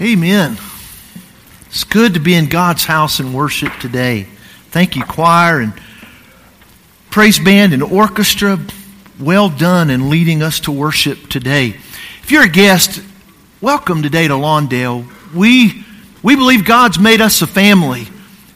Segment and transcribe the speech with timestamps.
[0.00, 0.58] Amen.
[1.66, 4.26] It's good to be in God's house and worship today.
[4.70, 5.72] Thank you, choir and
[7.10, 8.58] praise band and orchestra.
[9.20, 11.76] Well done in leading us to worship today.
[12.24, 13.00] If you're a guest,
[13.60, 15.06] welcome today to Lawndale.
[15.32, 15.84] We,
[16.24, 18.08] we believe God's made us a family.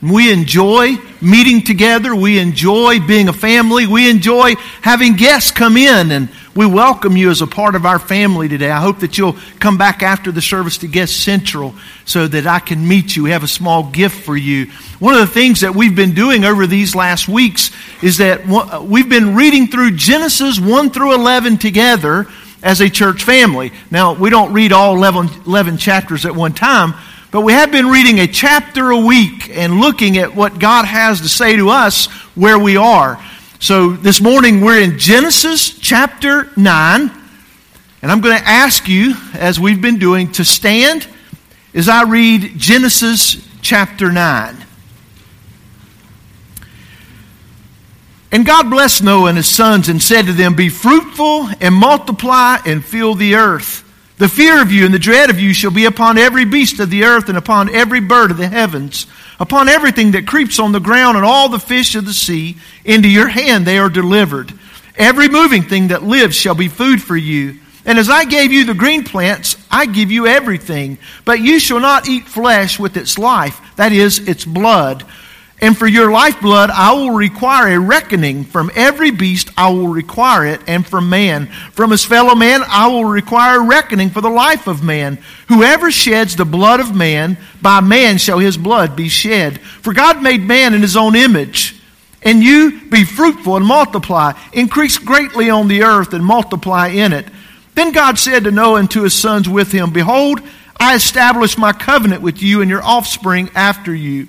[0.02, 2.16] We enjoy meeting together.
[2.16, 3.86] We enjoy being a family.
[3.86, 8.00] We enjoy having guests come in and we welcome you as a part of our
[8.00, 8.68] family today.
[8.68, 11.72] I hope that you'll come back after the service to Guest Central
[12.04, 13.22] so that I can meet you.
[13.22, 14.66] We have a small gift for you.
[14.98, 17.70] One of the things that we've been doing over these last weeks
[18.02, 18.44] is that
[18.82, 22.26] we've been reading through Genesis 1 through 11 together
[22.60, 23.70] as a church family.
[23.92, 26.94] Now, we don't read all 11, 11 chapters at one time,
[27.30, 31.20] but we have been reading a chapter a week and looking at what God has
[31.20, 33.24] to say to us where we are.
[33.60, 37.10] So this morning we're in Genesis chapter 9,
[38.02, 41.08] and I'm going to ask you, as we've been doing, to stand
[41.74, 44.64] as I read Genesis chapter 9.
[48.30, 52.58] And God blessed Noah and his sons and said to them, Be fruitful and multiply
[52.64, 53.82] and fill the earth.
[54.18, 56.90] The fear of you and the dread of you shall be upon every beast of
[56.90, 59.08] the earth and upon every bird of the heavens
[59.40, 63.08] Upon everything that creeps on the ground and all the fish of the sea, into
[63.08, 64.52] your hand they are delivered.
[64.96, 67.60] Every moving thing that lives shall be food for you.
[67.84, 70.98] And as I gave you the green plants, I give you everything.
[71.24, 75.04] But you shall not eat flesh with its life, that is, its blood
[75.60, 78.44] and for your lifeblood, I will require a reckoning.
[78.44, 81.46] From every beast, I will require it, and from man.
[81.72, 85.18] From his fellow man, I will require a reckoning for the life of man.
[85.48, 89.60] Whoever sheds the blood of man, by man shall his blood be shed.
[89.60, 91.74] For God made man in his own image.
[92.22, 97.26] And you be fruitful and multiply, increase greatly on the earth and multiply in it.
[97.74, 100.40] Then God said to Noah and to his sons with him, Behold,
[100.78, 104.28] I establish my covenant with you and your offspring after you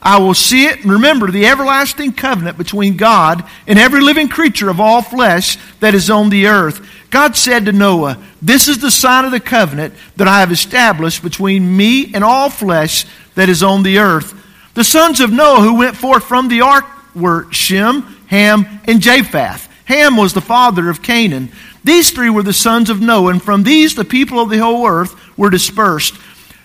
[0.00, 4.68] I will see it and remember the everlasting covenant between God and every living creature
[4.68, 6.86] of all flesh that is on the earth.
[7.10, 11.22] God said to Noah, This is the sign of the covenant that I have established
[11.22, 14.34] between me and all flesh that is on the earth.
[14.74, 16.84] The sons of Noah who went forth from the ark
[17.16, 19.68] were Shem, Ham, and Japheth.
[19.86, 21.50] Ham was the father of Canaan.
[21.82, 24.86] These three were the sons of Noah, and from these the people of the whole
[24.86, 26.14] earth were dispersed.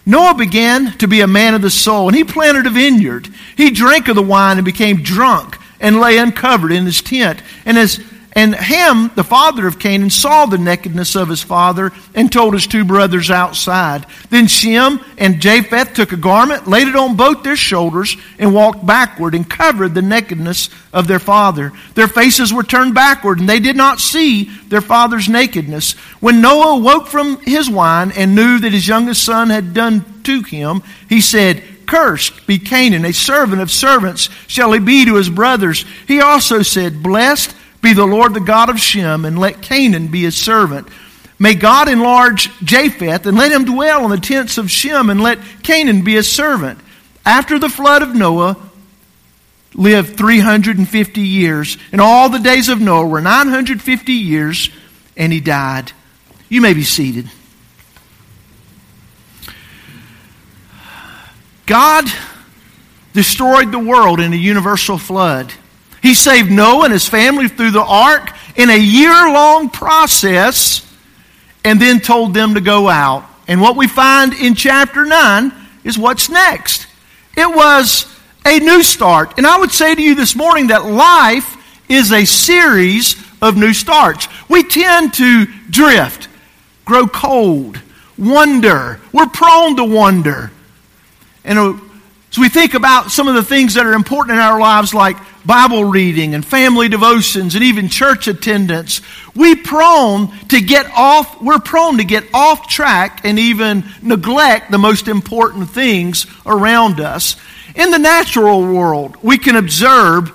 [0.05, 3.29] Noah began to be a man of the soul, and he planted a vineyard.
[3.55, 7.41] He drank of the wine and became drunk and lay uncovered in his tent.
[7.65, 8.03] And as
[8.35, 12.65] and Ham, the father of Canaan, saw the nakedness of his father and told his
[12.65, 14.07] two brothers outside.
[14.31, 18.83] Then Shem and Japheth took a garment, laid it on both their shoulders, and walked
[18.85, 21.71] backward and covered the nakedness of their father.
[21.93, 25.93] Their faces were turned backward, and they did not see their father's nakedness.
[26.19, 30.41] When Noah woke from his wine and knew that his youngest son had done to
[30.41, 35.29] him, he said, Cursed be Canaan, a servant of servants shall he be to his
[35.29, 35.85] brothers.
[36.07, 40.21] He also said, Blessed be the Lord the God of Shem, and let Canaan be
[40.21, 40.87] his servant.
[41.37, 45.39] May God enlarge Japheth, and let him dwell in the tents of Shem, and let
[45.61, 46.79] Canaan be his servant.
[47.25, 48.57] After the flood of Noah,
[49.75, 54.69] lived 350 years, and all the days of Noah were 950 years,
[55.17, 55.91] and he died.
[56.47, 57.29] You may be seated.
[61.65, 62.05] God
[63.13, 65.53] destroyed the world in a universal flood.
[66.03, 70.85] He saved Noah and his family through the ark in a year long process
[71.63, 73.25] and then told them to go out.
[73.47, 75.53] And what we find in chapter 9
[75.85, 76.87] is what's next.
[77.37, 78.05] It was
[78.45, 79.37] a new start.
[79.37, 81.55] And I would say to you this morning that life
[81.87, 84.27] is a series of new starts.
[84.49, 86.27] We tend to drift,
[86.83, 87.81] grow cold,
[88.17, 88.99] wonder.
[89.13, 90.51] We're prone to wonder.
[91.45, 91.73] And uh,
[92.33, 95.17] So we think about some of the things that are important in our lives like
[95.45, 99.01] Bible reading and family devotions and even church attendance.
[99.35, 104.79] We prone to get off, we're prone to get off track and even neglect the
[104.79, 107.35] most important things around us.
[107.75, 110.31] In the natural world, we can observe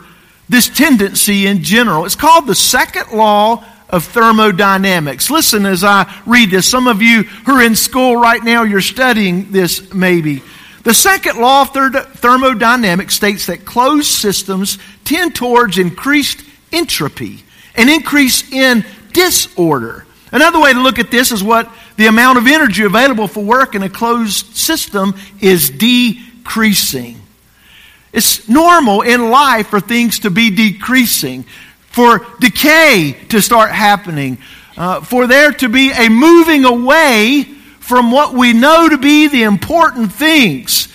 [0.48, 2.04] this tendency in general.
[2.04, 5.30] It's called the second law of thermodynamics.
[5.30, 6.68] Listen as I read this.
[6.68, 10.44] Some of you who are in school right now, you're studying this maybe.
[10.88, 11.68] The second law of
[12.14, 16.42] thermodynamics states that closed systems tend towards increased
[16.72, 17.44] entropy,
[17.74, 20.06] an increase in disorder.
[20.32, 23.74] Another way to look at this is what the amount of energy available for work
[23.74, 27.20] in a closed system is decreasing.
[28.14, 31.44] It's normal in life for things to be decreasing,
[31.90, 34.38] for decay to start happening,
[34.78, 37.57] uh, for there to be a moving away
[37.88, 40.88] from what we know to be the important things.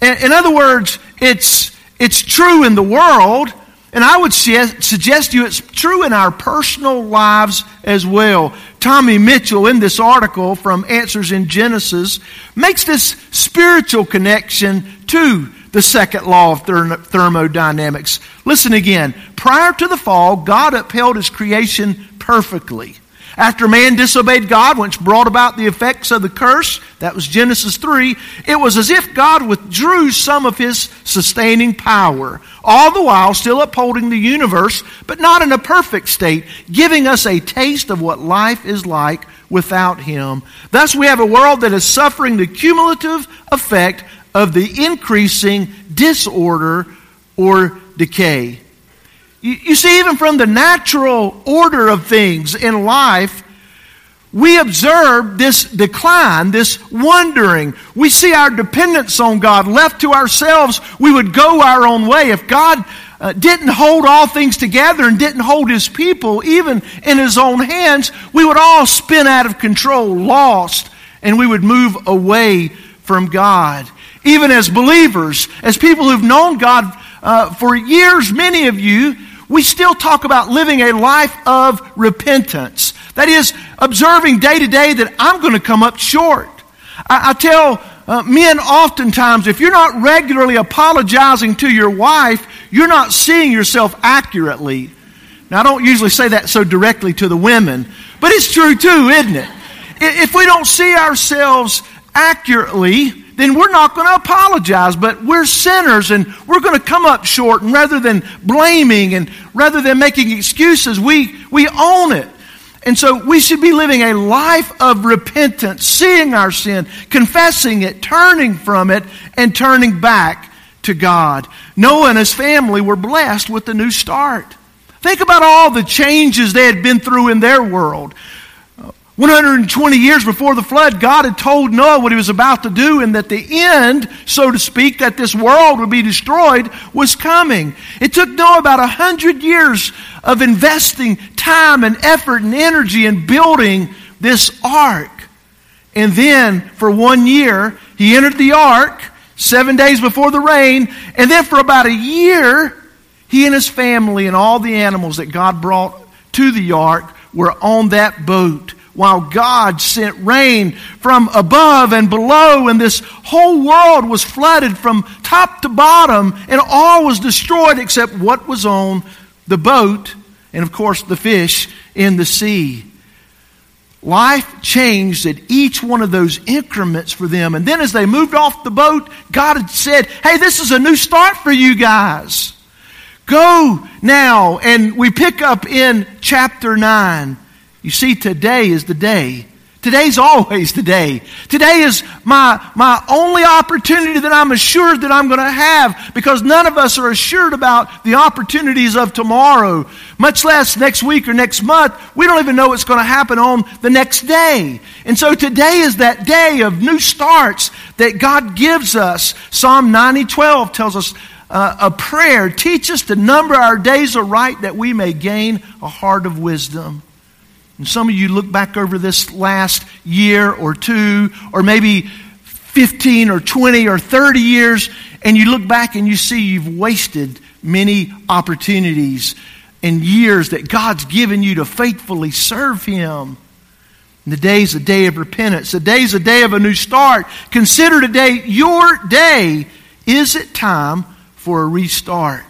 [0.00, 3.52] In other words, it's, it's true in the world,
[3.92, 8.54] and I would suggest to you it's true in our personal lives as well.
[8.78, 12.20] Tommy Mitchell, in this article from Answers in Genesis,
[12.56, 18.18] makes this spiritual connection to the second law of thermodynamics.
[18.46, 19.14] Listen again.
[19.36, 22.96] Prior to the fall, God upheld his creation perfectly.
[23.40, 27.78] After man disobeyed God, which brought about the effects of the curse, that was Genesis
[27.78, 28.14] 3,
[28.46, 33.62] it was as if God withdrew some of his sustaining power, all the while still
[33.62, 38.18] upholding the universe, but not in a perfect state, giving us a taste of what
[38.18, 40.42] life is like without him.
[40.70, 44.04] Thus, we have a world that is suffering the cumulative effect
[44.34, 46.86] of the increasing disorder
[47.38, 48.60] or decay.
[49.40, 53.42] You, you see, even from the natural order of things in life,
[54.32, 57.74] we observe this decline, this wandering.
[57.96, 59.66] We see our dependence on God.
[59.66, 62.30] Left to ourselves, we would go our own way.
[62.30, 62.84] If God
[63.20, 67.60] uh, didn't hold all things together and didn't hold His people even in His own
[67.60, 70.90] hands, we would all spin out of control, lost,
[71.22, 72.68] and we would move away
[73.02, 73.88] from God.
[74.24, 76.84] Even as believers, as people who've known God
[77.22, 79.16] uh, for years, many of you,
[79.50, 82.94] we still talk about living a life of repentance.
[83.16, 86.48] That is, observing day to day that I'm going to come up short.
[87.10, 92.88] I, I tell uh, men oftentimes, if you're not regularly apologizing to your wife, you're
[92.88, 94.90] not seeing yourself accurately.
[95.50, 97.88] Now, I don't usually say that so directly to the women,
[98.20, 99.48] but it's true too, isn't it?
[100.00, 101.82] If we don't see ourselves
[102.14, 104.96] accurately, then we're not going to apologize.
[104.96, 107.62] But we're sinners and we're going to come up short.
[107.62, 112.28] And rather than blaming and rather than making excuses, we, we own it.
[112.82, 118.00] And so we should be living a life of repentance, seeing our sin, confessing it,
[118.00, 119.04] turning from it,
[119.36, 120.50] and turning back
[120.82, 121.46] to God.
[121.76, 124.56] Noah and his family were blessed with a new start.
[125.02, 128.14] Think about all the changes they had been through in their world.
[129.20, 133.02] 120 years before the flood, God had told Noah what he was about to do
[133.02, 137.76] and that the end, so to speak, that this world would be destroyed was coming.
[138.00, 139.92] It took Noah about 100 years
[140.24, 143.90] of investing time and effort and energy in building
[144.22, 145.10] this ark.
[145.94, 149.02] And then for one year, he entered the ark
[149.36, 150.88] seven days before the rain.
[151.14, 152.74] And then for about a year,
[153.28, 156.00] he and his family and all the animals that God brought
[156.32, 162.68] to the ark were on that boat while God sent rain from above and below,
[162.68, 168.14] and this whole world was flooded from top to bottom, and all was destroyed except
[168.14, 169.02] what was on
[169.46, 170.14] the boat,
[170.52, 172.84] and of course the fish in the sea.
[174.02, 177.54] Life changed at each one of those increments for them.
[177.54, 180.78] And then as they moved off the boat, God had said, Hey, this is a
[180.78, 182.54] new start for you guys.
[183.26, 184.58] Go now.
[184.58, 187.36] And we pick up in chapter 9.
[187.82, 189.46] You see, today is the day.
[189.82, 191.22] Today's always the day.
[191.48, 196.42] Today is my, my only opportunity that I'm assured that I'm going to have because
[196.42, 201.32] none of us are assured about the opportunities of tomorrow, much less next week or
[201.32, 201.94] next month.
[202.14, 204.80] We don't even know what's going to happen on the next day.
[205.06, 209.32] And so today is that day of new starts that God gives us.
[209.50, 211.14] Psalm 90, 12 tells us
[211.48, 215.88] uh, a prayer, teach us to number our days aright that we may gain a
[215.88, 217.02] heart of wisdom.
[217.80, 223.30] And some of you look back over this last year or two, or maybe 15
[223.30, 224.90] or 20 or 30 years,
[225.22, 229.34] and you look back and you see you've wasted many opportunities
[229.82, 233.38] and years that God's given you to faithfully serve Him.
[234.26, 235.72] And the day is a day of repentance.
[235.72, 237.24] The day is a day of a new start.
[237.50, 239.66] Consider today your day
[240.04, 241.04] Is it time
[241.36, 242.44] for a restart?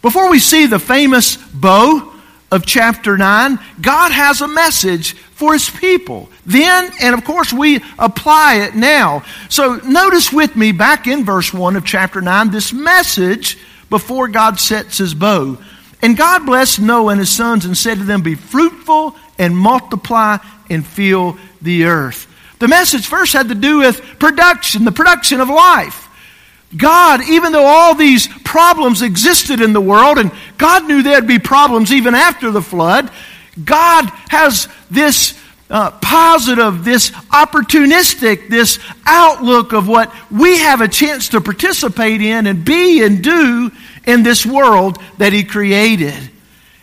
[0.00, 2.14] Before we see the famous bow
[2.50, 6.30] of chapter 9, God has a message for his people.
[6.46, 9.24] Then, and of course, we apply it now.
[9.48, 13.58] So notice with me back in verse 1 of chapter 9 this message
[13.90, 15.58] before God sets his bow.
[16.00, 20.38] And God blessed Noah and his sons and said to them, Be fruitful and multiply
[20.70, 22.26] and fill the earth.
[22.60, 26.07] The message first had to do with production, the production of life.
[26.76, 31.38] God, even though all these problems existed in the world, and God knew there'd be
[31.38, 33.10] problems even after the flood,
[33.64, 35.38] God has this
[35.70, 42.46] uh, positive, this opportunistic, this outlook of what we have a chance to participate in
[42.46, 43.70] and be and do
[44.06, 46.30] in this world that He created.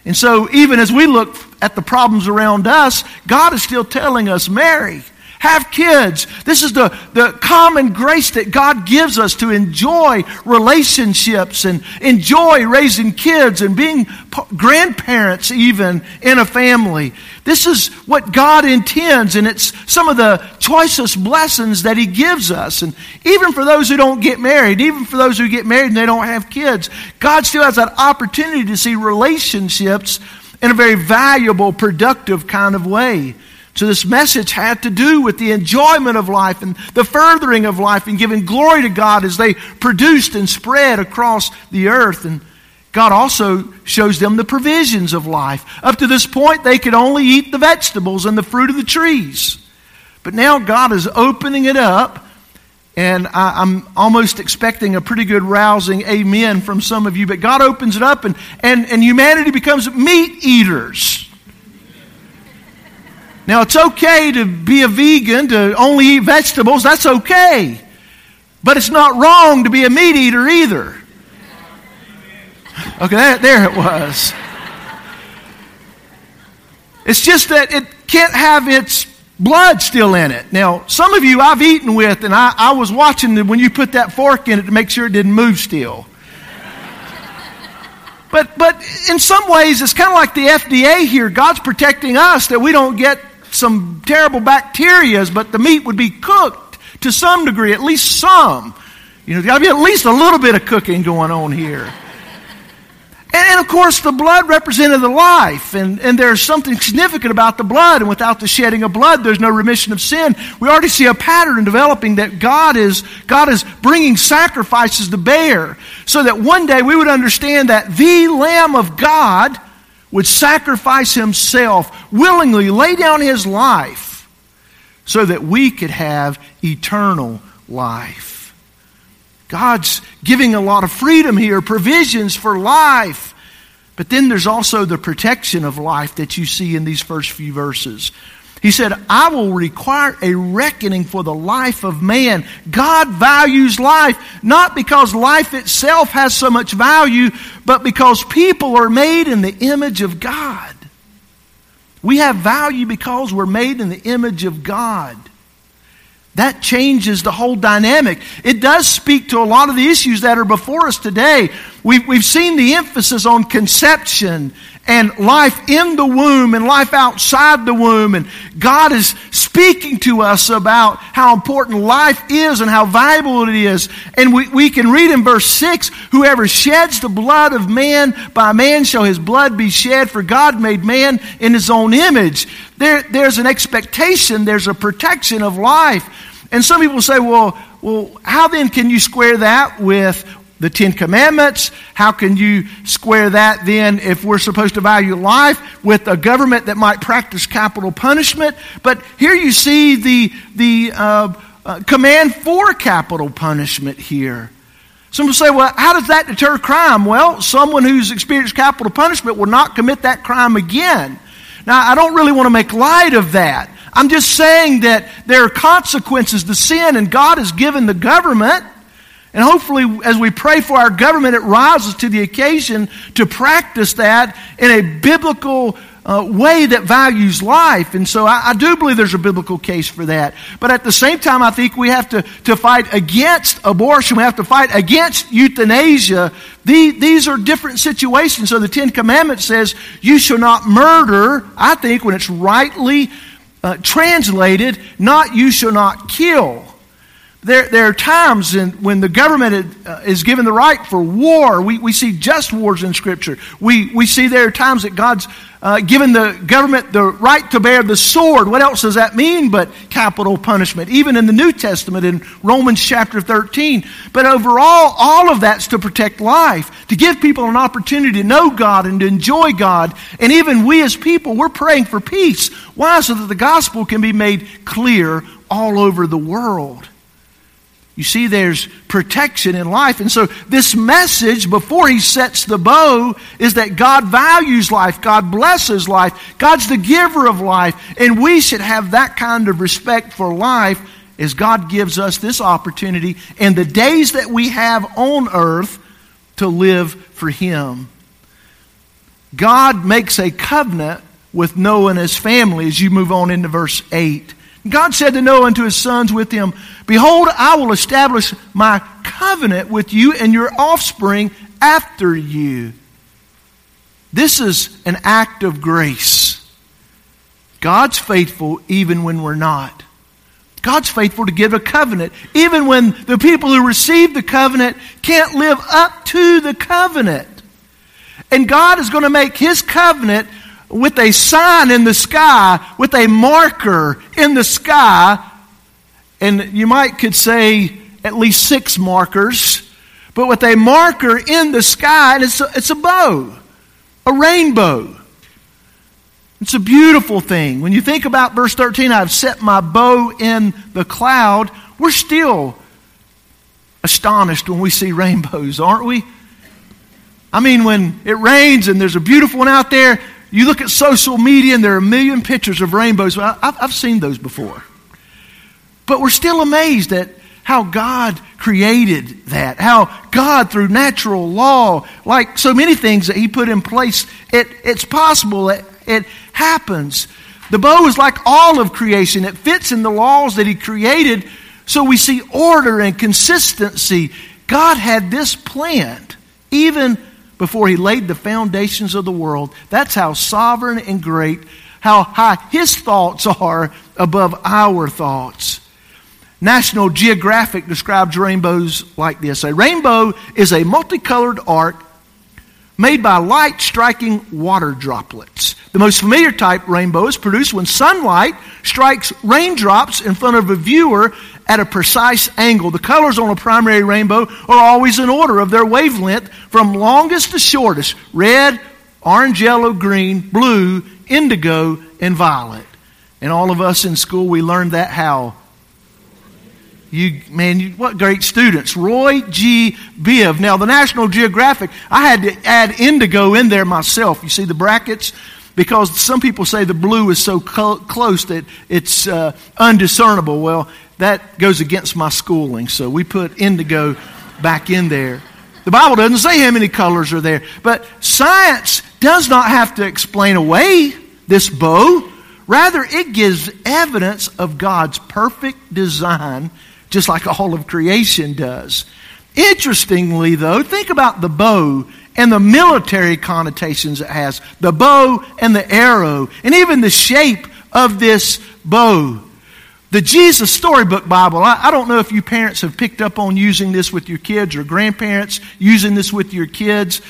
[0.03, 4.29] And so, even as we look at the problems around us, God is still telling
[4.29, 5.03] us, marry,
[5.45, 6.27] have kids.
[6.43, 12.65] This is the, the common grace that God gives us to enjoy relationships and enjoy
[12.65, 14.07] raising kids and being
[14.55, 17.13] grandparents, even in a family.
[17.43, 22.51] This is what God intends, and it's some of the choicest blessings that He gives
[22.51, 22.81] us.
[22.81, 25.97] And even for those who don't get married, even for those who get married and
[25.97, 30.19] they don't have kids, God still has that opportunity to see relationships
[30.61, 33.35] in a very valuable, productive kind of way.
[33.75, 37.77] So this message had to do with the enjoyment of life and the furthering of
[37.77, 42.23] life and giving glory to God as they produced and spread across the earth.
[42.23, 42.39] And
[42.93, 45.65] God also shows them the provisions of life.
[45.83, 48.83] Up to this point, they could only eat the vegetables and the fruit of the
[48.83, 49.57] trees.
[50.23, 52.25] But now God is opening it up.
[52.97, 57.27] And I, am almost expecting a pretty good rousing amen from some of you.
[57.27, 61.24] But God opens it up, and, and, and humanity becomes meat eaters.
[63.47, 66.83] Now, it's okay to be a vegan, to only eat vegetables.
[66.83, 67.79] That's okay.
[68.63, 70.95] But it's not wrong to be a meat eater either.
[73.01, 74.33] Okay, there, it was.
[77.05, 79.05] It's just that it can't have its
[79.39, 80.51] blood still in it.
[80.51, 83.91] Now, some of you I've eaten with, and I, I was watching when you put
[83.91, 86.07] that fork in it to make sure it didn't move still.
[88.31, 88.75] But, but
[89.09, 91.29] in some ways, it's kind of like the FDA here.
[91.29, 93.19] God's protecting us that we don't get
[93.55, 98.75] some terrible bacterias, but the meat would be cooked to some degree, at least some.
[99.25, 101.51] You know, there's got to be at least a little bit of cooking going on
[101.51, 101.91] here.
[103.33, 105.73] And, of course, the blood represented the life.
[105.73, 108.01] And, and there's something significant about the blood.
[108.01, 110.35] And without the shedding of blood, there's no remission of sin.
[110.61, 115.77] We already see a pattern developing that God is, God is bringing sacrifices to bear
[116.05, 119.59] so that one day we would understand that the Lamb of God
[120.11, 124.29] would sacrifice himself, willingly lay down his life,
[125.05, 128.53] so that we could have eternal life.
[129.47, 133.33] God's giving a lot of freedom here, provisions for life.
[133.95, 137.53] But then there's also the protection of life that you see in these first few
[137.53, 138.11] verses.
[138.65, 142.47] He said, I will require a reckoning for the life of man.
[142.67, 147.29] God values life, not because life itself has so much value,
[147.63, 150.75] but because people are made in the image of God.
[152.01, 155.15] We have value because we're made in the image of God.
[156.35, 158.19] That changes the whole dynamic.
[158.43, 161.49] It does speak to a lot of the issues that are before us today.
[161.81, 164.53] We've, we've seen the emphasis on conception
[164.87, 168.15] and life in the womb and life outside the womb.
[168.15, 168.27] And
[168.59, 173.89] God is speaking to us about how important life is and how valuable it is.
[174.15, 178.53] And we, we can read in verse 6 Whoever sheds the blood of man, by
[178.53, 182.47] man shall his blood be shed, for God made man in his own image.
[182.77, 186.07] There, there's an expectation, there's a protection of life.
[186.51, 190.25] And some people say, well, well, how then can you square that with
[190.59, 191.71] the Ten Commandments.
[191.93, 196.67] How can you square that then if we're supposed to value life with a government
[196.67, 198.55] that might practice capital punishment?
[198.81, 201.33] But here you see the, the uh,
[201.65, 204.49] uh, command for capital punishment here.
[205.11, 207.05] Some will say, well, how does that deter crime?
[207.05, 211.19] Well, someone who's experienced capital punishment will not commit that crime again.
[211.65, 213.69] Now, I don't really want to make light of that.
[213.95, 218.65] I'm just saying that there are consequences to sin, and God has given the government
[219.35, 223.95] and hopefully, as we pray for our government, it rises to the occasion to practice
[223.95, 227.95] that in a biblical uh, way that values life.
[227.95, 230.35] And so I, I, do believe there's a biblical case for that.
[230.61, 234.15] But at the same time, I think we have to, to fight against abortion.
[234.15, 236.31] We have to fight against euthanasia.
[236.63, 238.49] The, these are different situations.
[238.49, 243.09] So the Ten Commandments says, you shall not murder, I think, when it's rightly
[243.65, 246.63] uh, translated, not you shall not kill.
[247.43, 251.61] there, there are times in, when the government uh, is given the right for war.
[251.61, 253.37] We, we see just wars in Scripture.
[253.59, 255.27] We, we see there are times that God's
[255.65, 258.47] uh, given the government the right to bear the sword.
[258.47, 260.91] What else does that mean but capital punishment?
[260.91, 263.83] Even in the New Testament in Romans chapter 13.
[264.13, 268.51] But overall, all of that's to protect life, to give people an opportunity to know
[268.51, 269.95] God and to enjoy God.
[270.19, 272.53] And even we as people, we're praying for peace.
[272.75, 273.01] Why?
[273.01, 276.87] So that the gospel can be made clear all over the world.
[277.95, 280.01] You see, there's protection in life.
[280.01, 285.31] And so, this message before he sets the bow is that God values life, God
[285.31, 290.11] blesses life, God's the giver of life, and we should have that kind of respect
[290.11, 290.81] for life
[291.17, 295.79] as God gives us this opportunity in the days that we have on earth
[296.35, 297.87] to live for Him.
[299.33, 301.01] God makes a covenant
[301.33, 304.33] with Noah and his family as you move on into verse 8.
[304.67, 306.53] God said to Noah and to his sons with him,
[306.87, 311.31] Behold, I will establish my covenant with you and your offspring
[311.61, 312.73] after you.
[314.11, 316.41] This is an act of grace.
[317.59, 319.83] God's faithful even when we're not.
[320.61, 325.35] God's faithful to give a covenant, even when the people who receive the covenant can't
[325.35, 327.27] live up to the covenant.
[328.31, 330.27] And God is going to make His covenant
[330.69, 335.31] with a sign in the sky, with a marker in the sky,
[336.19, 339.69] and you might could say at least six markers,
[340.13, 343.37] but with a marker in the sky, and it's a, it's a bow,
[344.05, 344.95] a rainbow.
[346.41, 347.61] It's a beautiful thing.
[347.61, 352.57] When you think about verse 13, I've set my bow in the cloud, we're still
[353.83, 356.03] astonished when we see rainbows, aren't we?
[357.31, 359.99] I mean, when it rains and there's a beautiful one out there,
[360.35, 363.17] you look at social media and there are a million pictures of rainbows.
[363.17, 364.63] I've, I've seen those before.
[365.85, 367.09] But we're still amazed at
[367.43, 373.29] how God created that, how God, through natural law, like so many things that He
[373.29, 377.07] put in place, it, it's possible, it, it happens.
[377.49, 381.29] The bow is like all of creation, it fits in the laws that He created,
[381.65, 384.11] so we see order and consistency.
[384.47, 386.17] God had this planned,
[386.51, 386.97] even
[387.37, 389.53] before he laid the foundations of the world.
[389.69, 391.41] That's how sovereign and great,
[391.79, 395.61] how high his thoughts are above our thoughts.
[396.41, 401.84] National Geographic describes rainbows like this A rainbow is a multicolored arc
[402.77, 405.55] made by light striking water droplets.
[405.71, 410.55] The most familiar type rainbow is produced when sunlight strikes raindrops in front of a
[410.55, 411.13] viewer
[411.47, 412.71] at a precise angle.
[412.71, 417.31] The colors on a primary rainbow are always in order of their wavelength from longest
[417.31, 418.59] to shortest red,
[419.01, 422.65] orange, yellow, green, blue, indigo, and violet.
[423.21, 425.35] And all of us in school, we learned that how?
[426.95, 428.77] You, man, you, what great students.
[428.77, 429.75] Roy G.
[429.99, 430.39] Biv.
[430.39, 434.23] Now, the National Geographic, I had to add indigo in there myself.
[434.23, 435.11] You see the brackets?
[435.57, 440.41] Because some people say the blue is so close that it's uh, undiscernible.
[440.41, 442.69] Well, that goes against my schooling.
[442.69, 443.97] So we put indigo
[444.41, 445.21] back in there.
[445.65, 449.85] The Bible doesn't say how many colors are there, but science does not have to
[449.85, 450.93] explain away
[451.27, 452.09] this bow.
[452.47, 456.51] Rather, it gives evidence of God's perfect design,
[456.89, 458.85] just like all of creation does.
[459.35, 465.55] Interestingly, though, think about the bow and the military connotations it has the bow and
[465.55, 469.21] the arrow, and even the shape of this bow.
[469.91, 473.37] The Jesus Storybook Bible, I, I, don't know if you parents have picked up on
[473.37, 477.01] using this with your kids or grandparents using this with your kids,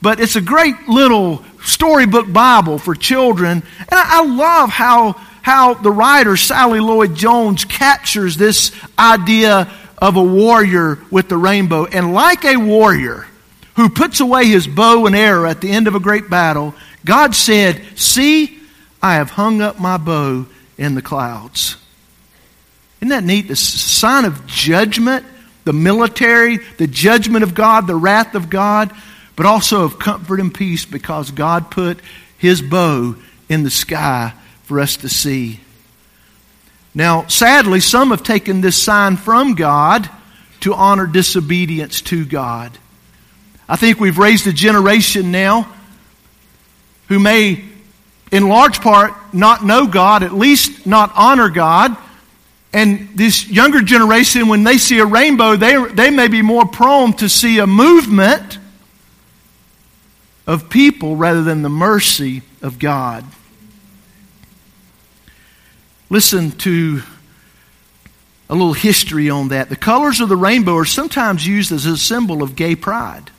[0.00, 3.62] but it's a great little storybook Bible for children.
[3.78, 10.16] And I, I love how, how the writer, Sally Lloyd Jones, captures this idea of
[10.16, 11.84] a warrior with the rainbow.
[11.84, 13.26] And like a warrior
[13.76, 16.74] who puts away his bow and arrow at the end of a great battle,
[17.04, 18.58] God said, See,
[19.02, 20.46] I have hung up my bow
[20.78, 21.76] in the clouds.
[23.00, 23.48] Isn't that neat?
[23.48, 25.26] The sign of judgment,
[25.64, 28.92] the military, the judgment of God, the wrath of God,
[29.34, 31.98] but also of comfort and peace because God put
[32.38, 33.16] his bow
[33.48, 34.34] in the sky
[34.72, 35.60] for us to see.
[36.94, 40.08] Now, sadly, some have taken this sign from God
[40.60, 42.72] to honor disobedience to God.
[43.68, 45.70] I think we've raised a generation now
[47.08, 47.62] who may,
[48.30, 51.94] in large part, not know God, at least not honor God
[52.72, 57.12] and this younger generation, when they see a rainbow, they, they may be more prone
[57.18, 58.58] to see a movement
[60.46, 63.26] of people rather than the mercy of God.
[66.12, 67.00] Listen to
[68.50, 69.70] a little history on that.
[69.70, 73.30] The colors of the rainbow are sometimes used as a symbol of gay pride.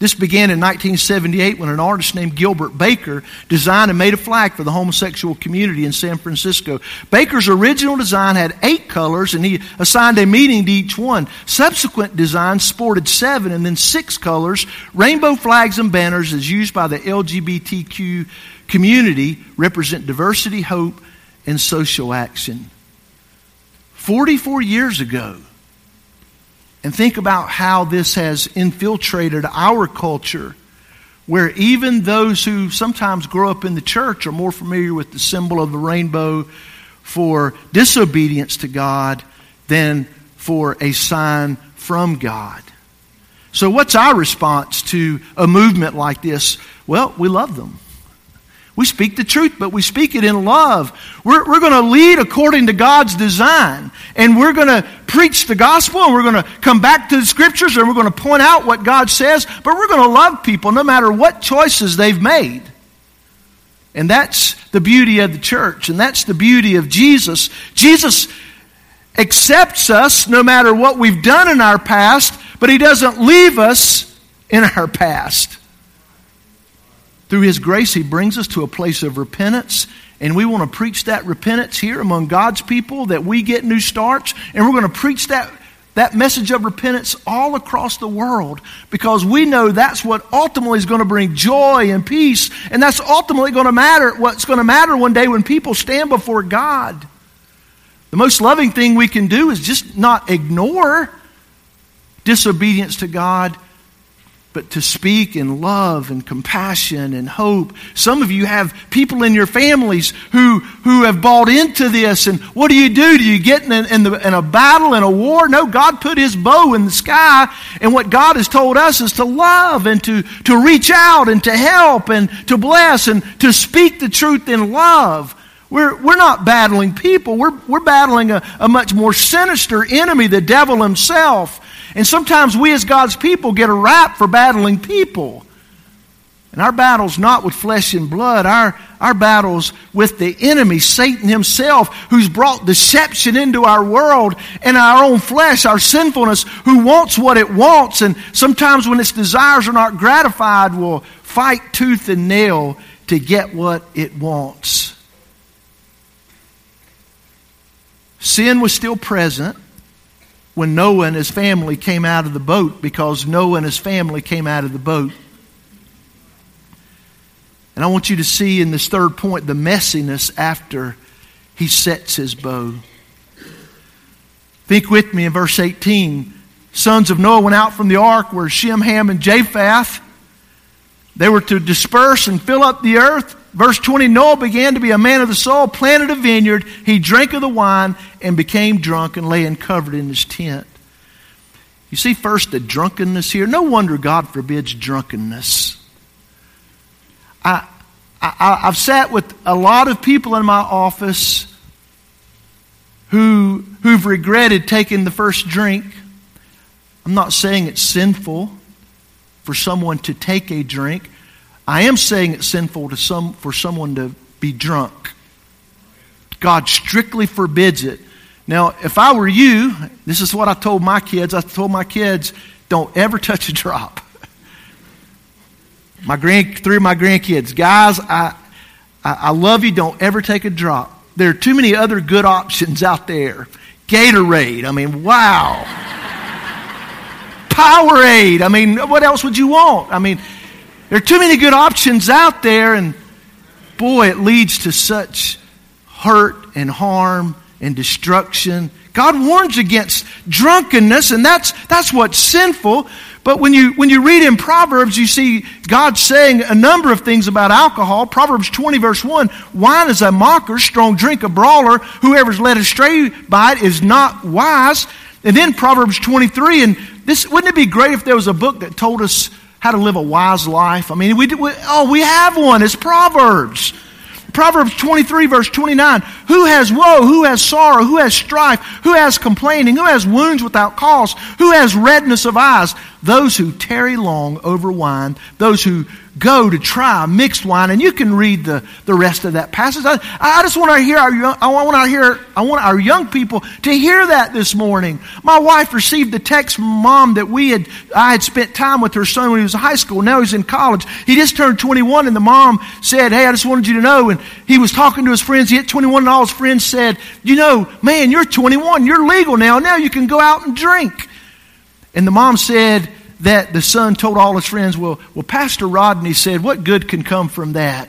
[0.00, 4.54] This began in 1978 when an artist named Gilbert Baker designed and made a flag
[4.54, 6.80] for the homosexual community in San Francisco.
[7.12, 11.28] Baker's original design had eight colors and he assigned a meaning to each one.
[11.46, 14.66] Subsequent designs sported seven and then six colors.
[14.94, 18.28] Rainbow flags and banners, as used by the LGBTQ
[18.66, 21.00] community, represent diversity, hope,
[21.46, 22.70] and social action.
[23.94, 25.36] 44 years ago,
[26.84, 30.54] and think about how this has infiltrated our culture,
[31.26, 35.18] where even those who sometimes grow up in the church are more familiar with the
[35.18, 36.44] symbol of the rainbow
[37.02, 39.24] for disobedience to God
[39.66, 40.04] than
[40.36, 42.62] for a sign from God.
[43.52, 46.58] So, what's our response to a movement like this?
[46.86, 47.78] Well, we love them.
[48.76, 50.92] We speak the truth, but we speak it in love.
[51.24, 53.90] We're, we're going to lead according to God's design.
[54.14, 57.24] And we're going to preach the gospel and we're going to come back to the
[57.24, 60.42] scriptures and we're going to point out what God says, but we're going to love
[60.42, 62.62] people no matter what choices they've made.
[63.94, 67.48] And that's the beauty of the church, and that's the beauty of Jesus.
[67.72, 68.28] Jesus
[69.16, 74.20] accepts us no matter what we've done in our past, but He doesn't leave us
[74.50, 75.56] in our past.
[77.28, 79.86] Through His grace, He brings us to a place of repentance.
[80.20, 83.80] And we want to preach that repentance here among God's people that we get new
[83.80, 84.32] starts.
[84.54, 85.52] And we're going to preach that,
[85.94, 88.60] that message of repentance all across the world
[88.90, 92.50] because we know that's what ultimately is going to bring joy and peace.
[92.70, 96.08] And that's ultimately going to matter, what's going to matter one day when people stand
[96.08, 97.06] before God.
[98.10, 101.10] The most loving thing we can do is just not ignore
[102.24, 103.56] disobedience to God
[104.56, 107.74] but to speak in love and compassion and hope.
[107.92, 112.26] Some of you have people in your families who, who have bought into this.
[112.26, 113.18] And what do you do?
[113.18, 115.46] Do you get in, in, the, in a battle, in a war?
[115.46, 117.54] No, God put his bow in the sky.
[117.82, 121.44] And what God has told us is to love and to, to reach out and
[121.44, 125.34] to help and to bless and to speak the truth in love.
[125.68, 127.36] We're, we're not battling people.
[127.36, 131.60] We're, we're battling a, a much more sinister enemy, the devil himself.
[131.96, 135.46] And sometimes we as God's people get a rap for battling people.
[136.52, 138.44] And our battle's not with flesh and blood.
[138.44, 144.76] Our, our battle's with the enemy, Satan himself, who's brought deception into our world and
[144.76, 148.02] our own flesh, our sinfulness, who wants what it wants.
[148.02, 153.54] And sometimes when its desires are not gratified, will fight tooth and nail to get
[153.54, 154.94] what it wants.
[158.18, 159.56] Sin was still present
[160.56, 164.22] when Noah and his family came out of the boat because Noah and his family
[164.22, 165.12] came out of the boat.
[167.76, 170.96] And I want you to see in this third point the messiness after
[171.54, 172.72] he sets his bow.
[174.64, 176.32] Think with me in verse 18.
[176.72, 180.00] Sons of Noah went out from the ark were Shem, Ham, and Japheth.
[181.16, 183.36] They were to disperse and fill up the earth.
[183.56, 186.64] Verse 20 Noah began to be a man of the soul, planted a vineyard.
[186.84, 190.66] He drank of the wine and became drunk and lay uncovered in his tent.
[191.88, 193.46] You see, first, the drunkenness here.
[193.46, 195.82] No wonder God forbids drunkenness.
[197.42, 197.66] I,
[198.20, 201.46] I, I've sat with a lot of people in my office
[203.08, 205.86] who, who've regretted taking the first drink.
[207.06, 208.50] I'm not saying it's sinful
[209.44, 211.08] for someone to take a drink.
[211.66, 215.12] I am saying it's sinful to some, for someone to be drunk.
[216.38, 218.00] God strictly forbids it.
[218.46, 219.74] Now, if I were you,
[220.06, 221.34] this is what I told my kids.
[221.34, 222.32] I told my kids,
[222.68, 224.00] don't ever touch a drop.
[226.04, 228.36] My grand, three of my grandkids, guys, I,
[229.02, 229.72] I, I love you.
[229.72, 230.92] Don't ever take a drop.
[231.16, 233.48] There are too many other good options out there.
[233.88, 234.64] Gatorade.
[234.64, 235.64] I mean, wow.
[237.48, 238.42] Powerade.
[238.42, 239.92] I mean, what else would you want?
[239.92, 240.20] I mean,
[240.88, 242.94] there are too many good options out there, and
[243.76, 245.38] boy, it leads to such
[245.86, 248.70] hurt and harm and destruction.
[248.92, 252.88] God warns against drunkenness, and that's, that's what's sinful.
[253.24, 257.00] But when you, when you read in Proverbs, you see God saying a number of
[257.00, 258.06] things about alcohol.
[258.06, 261.78] Proverbs 20, verse 1 Wine is a mocker, strong drink a brawler.
[261.78, 264.86] Whoever's led astray by it is not wise.
[265.24, 268.60] And then Proverbs 23, and this wouldn't it be great if there was a book
[268.60, 270.90] that told us how to live a wise life?
[270.90, 272.62] I mean, we, we oh, we have one.
[272.62, 273.72] It's Proverbs.
[274.32, 276.02] Proverbs 23, verse 29.
[276.28, 277.06] Who has woe?
[277.06, 277.84] Who has sorrow?
[277.84, 278.60] Who has strife?
[278.84, 279.76] Who has complaining?
[279.76, 281.14] Who has wounds without cause?
[281.38, 282.74] Who has redness of eyes?
[283.06, 285.86] those who tarry long over wine, those who
[286.18, 289.84] go to try mixed wine, and you can read the, the rest of that passage.
[289.84, 292.78] I, I just want to hear our young, I want to hear I want our
[292.78, 295.00] young people to hear that this morning.
[295.22, 298.94] My wife received the text from mom that we had I had spent time with
[298.94, 300.02] her son when he was in high school.
[300.02, 300.86] Now he's in college.
[301.06, 304.10] He just turned 21, and the mom said, "Hey, I just wanted you to know."
[304.10, 305.50] And he was talking to his friends.
[305.50, 308.86] He hit 21, and all his friends said, "You know, man, you're 21.
[308.86, 309.58] You're legal now.
[309.58, 311.08] Now you can go out and drink."
[311.94, 312.88] And the mom said
[313.20, 317.02] that the son told all his friends, well, well, Pastor Rodney said, what good can
[317.02, 317.88] come from that?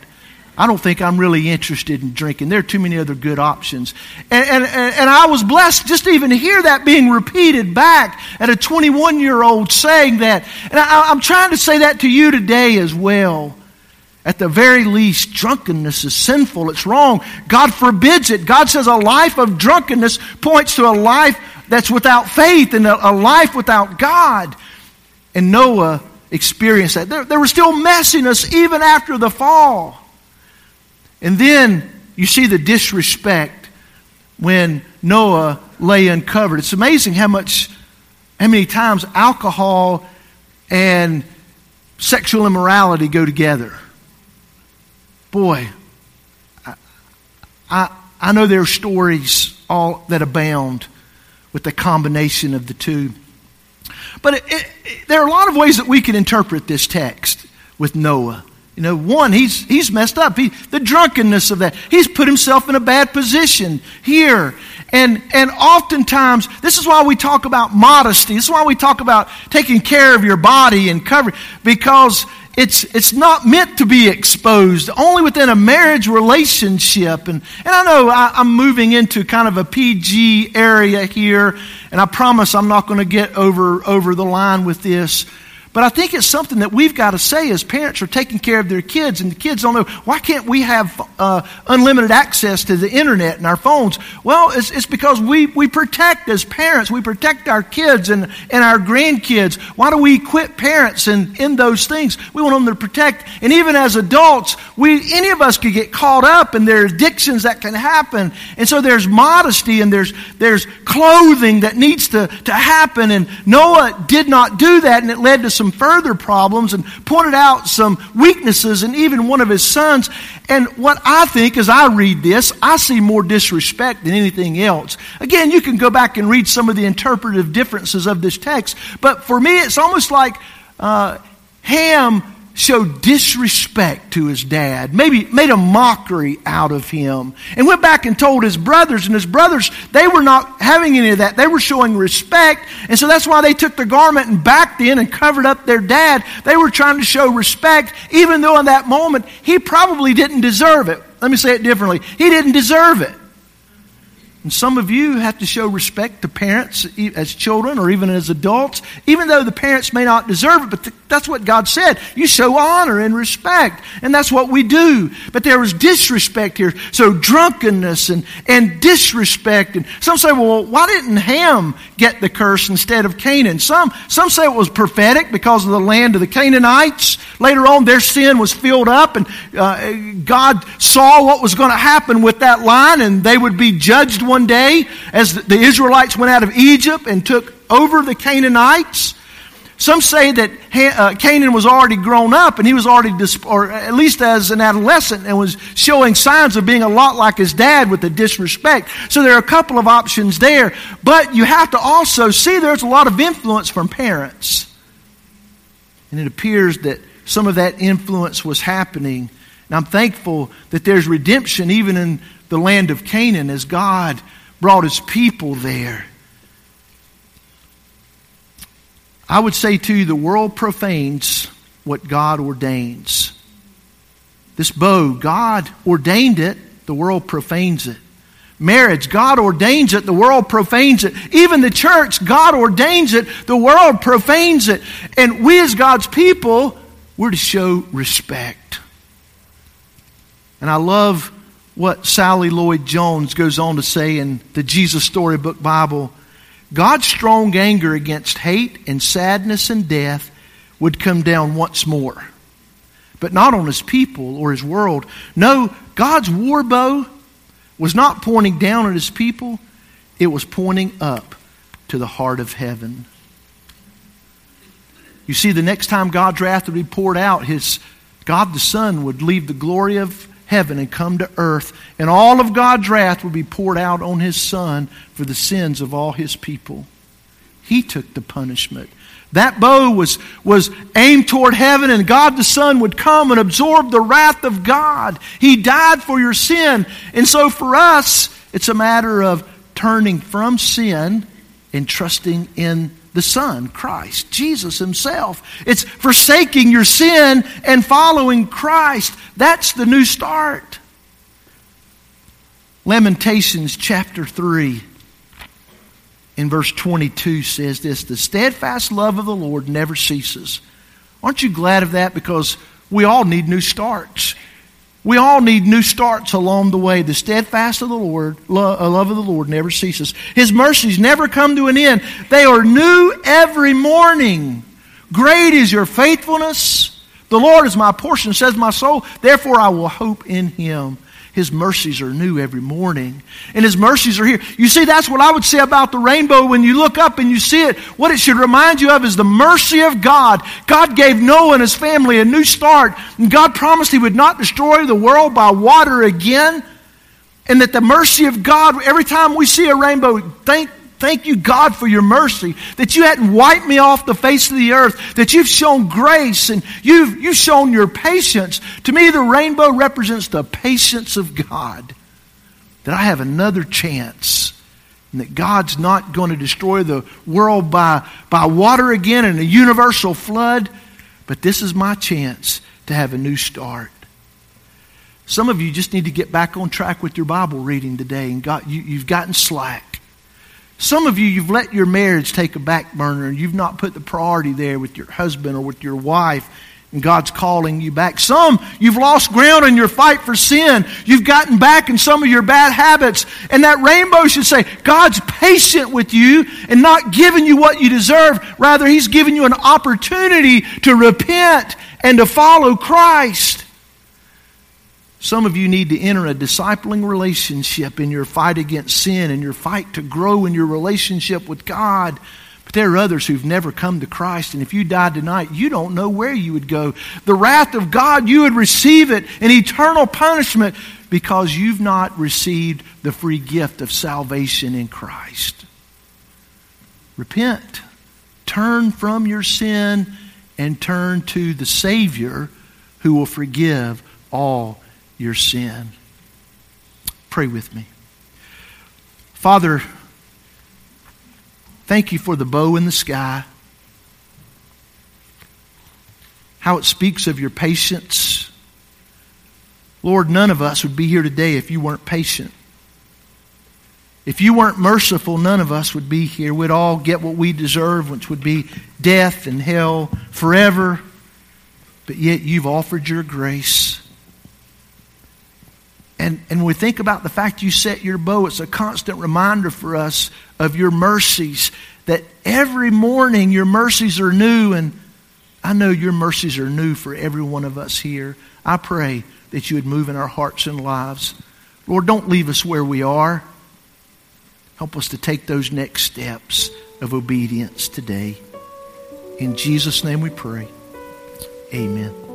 [0.58, 2.50] I don't think I'm really interested in drinking.
[2.50, 3.94] There are too many other good options.
[4.32, 8.50] And, and, and I was blessed just to even hear that being repeated back at
[8.50, 10.46] a 21 year old saying that.
[10.64, 13.56] And I, I'm trying to say that to you today as well.
[14.26, 16.72] At the very least, drunkenness is sinful.
[16.72, 17.24] It's wrong.
[17.48, 18.46] God forbids it.
[18.46, 23.10] God says a life of drunkenness points to a life that's without faith and a,
[23.10, 24.56] a life without God.
[25.38, 27.10] And Noah experienced that.
[27.10, 29.96] There, there was still messiness even after the fall.
[31.22, 33.70] And then you see the disrespect
[34.40, 36.58] when Noah lay uncovered.
[36.58, 37.70] It's amazing how much,
[38.40, 40.08] how many times alcohol
[40.72, 41.24] and
[42.00, 43.78] sexual immorality go together.
[45.30, 45.70] Boy,
[46.66, 46.74] I,
[47.70, 50.88] I, I know there are stories all that abound
[51.54, 53.12] with the combination of the two.
[54.22, 54.68] But it, it,
[55.08, 57.46] there are a lot of ways that we can interpret this text
[57.78, 58.44] with Noah.
[58.76, 60.38] You know, one, he's, he's messed up.
[60.38, 61.76] He, the drunkenness of that.
[61.90, 64.54] He's put himself in a bad position here.
[64.90, 68.36] And, and oftentimes, this is why we talk about modesty.
[68.36, 72.26] This is why we talk about taking care of your body and covering, because
[72.58, 77.28] it's, it's not meant to be exposed, only within a marriage relationship.
[77.28, 81.56] And, and I know I, I'm moving into kind of a PG area here,
[81.92, 85.28] and I promise I'm not going to get over, over the line with this.
[85.78, 88.60] But I think it's something that we've got to say as parents are taking care
[88.60, 92.64] of their kids, and the kids don't know, why can't we have uh, unlimited access
[92.64, 94.00] to the internet and our phones?
[94.24, 98.64] Well, it's, it's because we, we protect as parents, we protect our kids and, and
[98.64, 99.60] our grandkids.
[99.78, 102.18] Why do we equip parents in, in those things?
[102.34, 103.28] We want them to protect.
[103.44, 106.86] And even as adults, we, any of us could get caught up, and there are
[106.86, 108.32] addictions that can happen.
[108.58, 113.12] And so there's modesty and there's, there's clothing that needs to, to happen.
[113.12, 116.86] And Noah did not do that, and it led to some some further problems and
[117.06, 120.10] pointed out some weaknesses in even one of his sons.
[120.50, 124.98] And what I think as I read this, I see more disrespect than anything else.
[125.20, 128.78] Again, you can go back and read some of the interpretive differences of this text,
[129.02, 130.36] but for me, it's almost like
[130.80, 131.18] uh,
[131.64, 132.24] Ham
[132.58, 138.08] showed disrespect to his dad, maybe made a mockery out of him, and went back
[138.08, 141.38] and told his brothers, and his brothers, they were not having any of that.
[141.38, 144.98] They were showing respect, and so that's why they took their garment and backed in
[144.98, 146.24] and covered up their dad.
[146.46, 150.90] They were trying to show respect, even though in that moment he probably didn't deserve
[150.90, 151.02] it.
[151.22, 152.00] Let me say it differently.
[152.18, 153.14] He didn't deserve it.
[154.48, 158.30] And some of you have to show respect to parents as children or even as
[158.30, 162.00] adults, even though the parents may not deserve it, but that's what God said.
[162.16, 165.12] You show honor and respect, and that's what we do.
[165.34, 166.74] But there was disrespect here.
[166.94, 169.76] So drunkenness and, and disrespect.
[169.76, 173.60] And some say, well, why didn't Ham get the curse instead of Canaan?
[173.60, 177.18] Some, some say it was prophetic because of the land of the Canaanites.
[177.42, 181.76] Later on, their sin was filled up, and uh, God saw what was going to
[181.76, 186.16] happen with that line, and they would be judged one one day as the Israelites
[186.16, 189.16] went out of Egypt and took over the Canaanites.
[189.78, 193.14] Some say that uh, Canaan was already grown up and he was already,
[193.48, 197.38] or at least as an adolescent, and was showing signs of being a lot like
[197.38, 198.90] his dad with the disrespect.
[199.10, 200.72] So there are a couple of options there.
[201.04, 204.72] But you have to also see there's a lot of influence from parents.
[206.12, 209.32] And it appears that some of that influence was happening.
[209.70, 214.22] And I'm thankful that there's redemption even in the land of Canaan as God
[214.60, 216.06] brought his people there.
[219.30, 221.48] I would say to you, the world profanes
[221.84, 223.34] what God ordains.
[224.56, 227.98] This bow, God ordained it, the world profanes it.
[228.60, 231.14] Marriage, God ordains it, the world profanes it.
[231.32, 234.82] Even the church, God ordains it, the world profanes it.
[235.16, 236.76] And we as God's people,
[237.18, 238.80] we're to show respect.
[240.60, 241.32] And I love
[241.78, 246.12] what Sally Lloyd Jones goes on to say in the Jesus Storybook Bible
[246.74, 250.32] God's strong anger against hate and sadness and death
[250.80, 252.28] would come down once more.
[253.20, 255.06] But not on his people or his world.
[255.36, 257.06] No, God's war bow
[257.78, 259.60] was not pointing down at his people,
[260.20, 261.36] it was pointing up
[261.90, 263.06] to the heart of heaven.
[265.28, 267.80] You see, the next time God's wrath would be poured out, his
[268.26, 272.40] God the Son would leave the glory of heaven and come to earth, and all
[272.40, 276.14] of God's wrath would be poured out on his Son for the sins of all
[276.14, 276.86] his people.
[277.62, 278.90] He took the punishment.
[279.34, 283.92] That bow was, was aimed toward heaven, and God the Son would come and absorb
[283.92, 285.20] the wrath of God.
[285.40, 286.86] He died for your sin.
[287.14, 291.28] And so for us, it's a matter of turning from sin
[291.74, 295.42] and trusting in the Son, Christ, Jesus Himself.
[295.66, 299.12] It's forsaking your sin and following Christ.
[299.36, 300.78] That's the new start.
[302.86, 304.84] Lamentations chapter 3
[306.38, 310.62] in verse 22 says this The steadfast love of the Lord never ceases.
[311.24, 312.14] Aren't you glad of that?
[312.14, 312.56] Because
[312.92, 314.36] we all need new starts.
[315.08, 317.02] We all need new starts along the way.
[317.02, 320.14] The steadfast of the Lord, uh, love of the Lord never ceases.
[320.36, 322.04] His mercies never come to an end.
[322.30, 324.66] They are new every morning.
[325.14, 327.06] Great is your faithfulness.
[327.30, 329.06] The Lord is my portion, says my soul.
[329.22, 330.98] Therefore I will hope in him.
[331.38, 333.22] His mercies are new every morning.
[333.54, 334.42] And His mercies are here.
[334.58, 337.30] You see, that's what I would say about the rainbow when you look up and
[337.30, 337.78] you see it.
[337.96, 340.42] What it should remind you of is the mercy of God.
[340.66, 342.94] God gave Noah and his family a new start.
[343.20, 346.64] And God promised He would not destroy the world by water again.
[347.46, 351.36] And that the mercy of God, every time we see a rainbow, thank Thank you,
[351.36, 355.16] God, for your mercy, that you hadn't wiped me off the face of the earth,
[355.16, 358.62] that you've shown grace and you've, you've shown your patience.
[358.86, 361.94] To me, the rainbow represents the patience of God,
[362.86, 364.60] that I have another chance,
[365.12, 369.46] and that God's not going to destroy the world by, by water again and a
[369.46, 370.68] universal flood,
[371.28, 373.92] but this is my chance to have a new start.
[375.28, 378.32] Some of you just need to get back on track with your Bible reading today,
[378.32, 379.97] and got, you, you've gotten slack.
[380.78, 383.94] Some of you, you've let your marriage take a back burner and you've not put
[383.94, 386.48] the priority there with your husband or with your wife,
[386.94, 388.18] and God's calling you back.
[388.18, 390.86] Some, you've lost ground in your fight for sin.
[391.06, 393.26] You've gotten back in some of your bad habits.
[393.50, 397.90] And that rainbow should say, God's patient with you and not giving you what you
[397.90, 398.40] deserve.
[398.58, 403.66] Rather, He's giving you an opportunity to repent and to follow Christ.
[405.20, 409.42] Some of you need to enter a discipling relationship in your fight against sin and
[409.42, 412.20] your fight to grow in your relationship with God.
[412.66, 415.70] But there are others who've never come to Christ, and if you died tonight, you
[415.70, 416.94] don't know where you would go.
[417.26, 420.76] The wrath of God, you would receive it, an eternal punishment,
[421.10, 425.66] because you've not received the free gift of salvation in Christ.
[427.16, 427.82] Repent.
[428.46, 430.08] Turn from your sin
[430.58, 432.50] and turn to the Savior
[433.00, 434.82] who will forgive all
[435.18, 435.90] your sin.
[437.30, 437.86] Pray with me.
[439.34, 439.82] Father,
[441.86, 443.46] thank you for the bow in the sky,
[446.60, 448.52] how it speaks of your patience.
[450.04, 452.52] Lord, none of us would be here today if you weren't patient.
[454.26, 456.54] If you weren't merciful, none of us would be here.
[456.54, 458.66] We'd all get what we deserve, which would be
[459.00, 461.00] death and hell forever.
[462.06, 464.02] But yet you've offered your grace.
[466.20, 469.20] And, and when we think about the fact you set your bow, it's a constant
[469.20, 471.72] reminder for us of your mercies,
[472.06, 475.00] that every morning your mercies are new, and
[475.64, 478.36] I know your mercies are new for every one of us here.
[478.66, 481.36] I pray that you would move in our hearts and lives.
[481.86, 483.44] Lord, don't leave us where we are.
[484.78, 486.70] Help us to take those next steps
[487.02, 488.38] of obedience today.
[489.40, 490.68] In Jesus' name we pray.
[491.74, 492.27] Amen.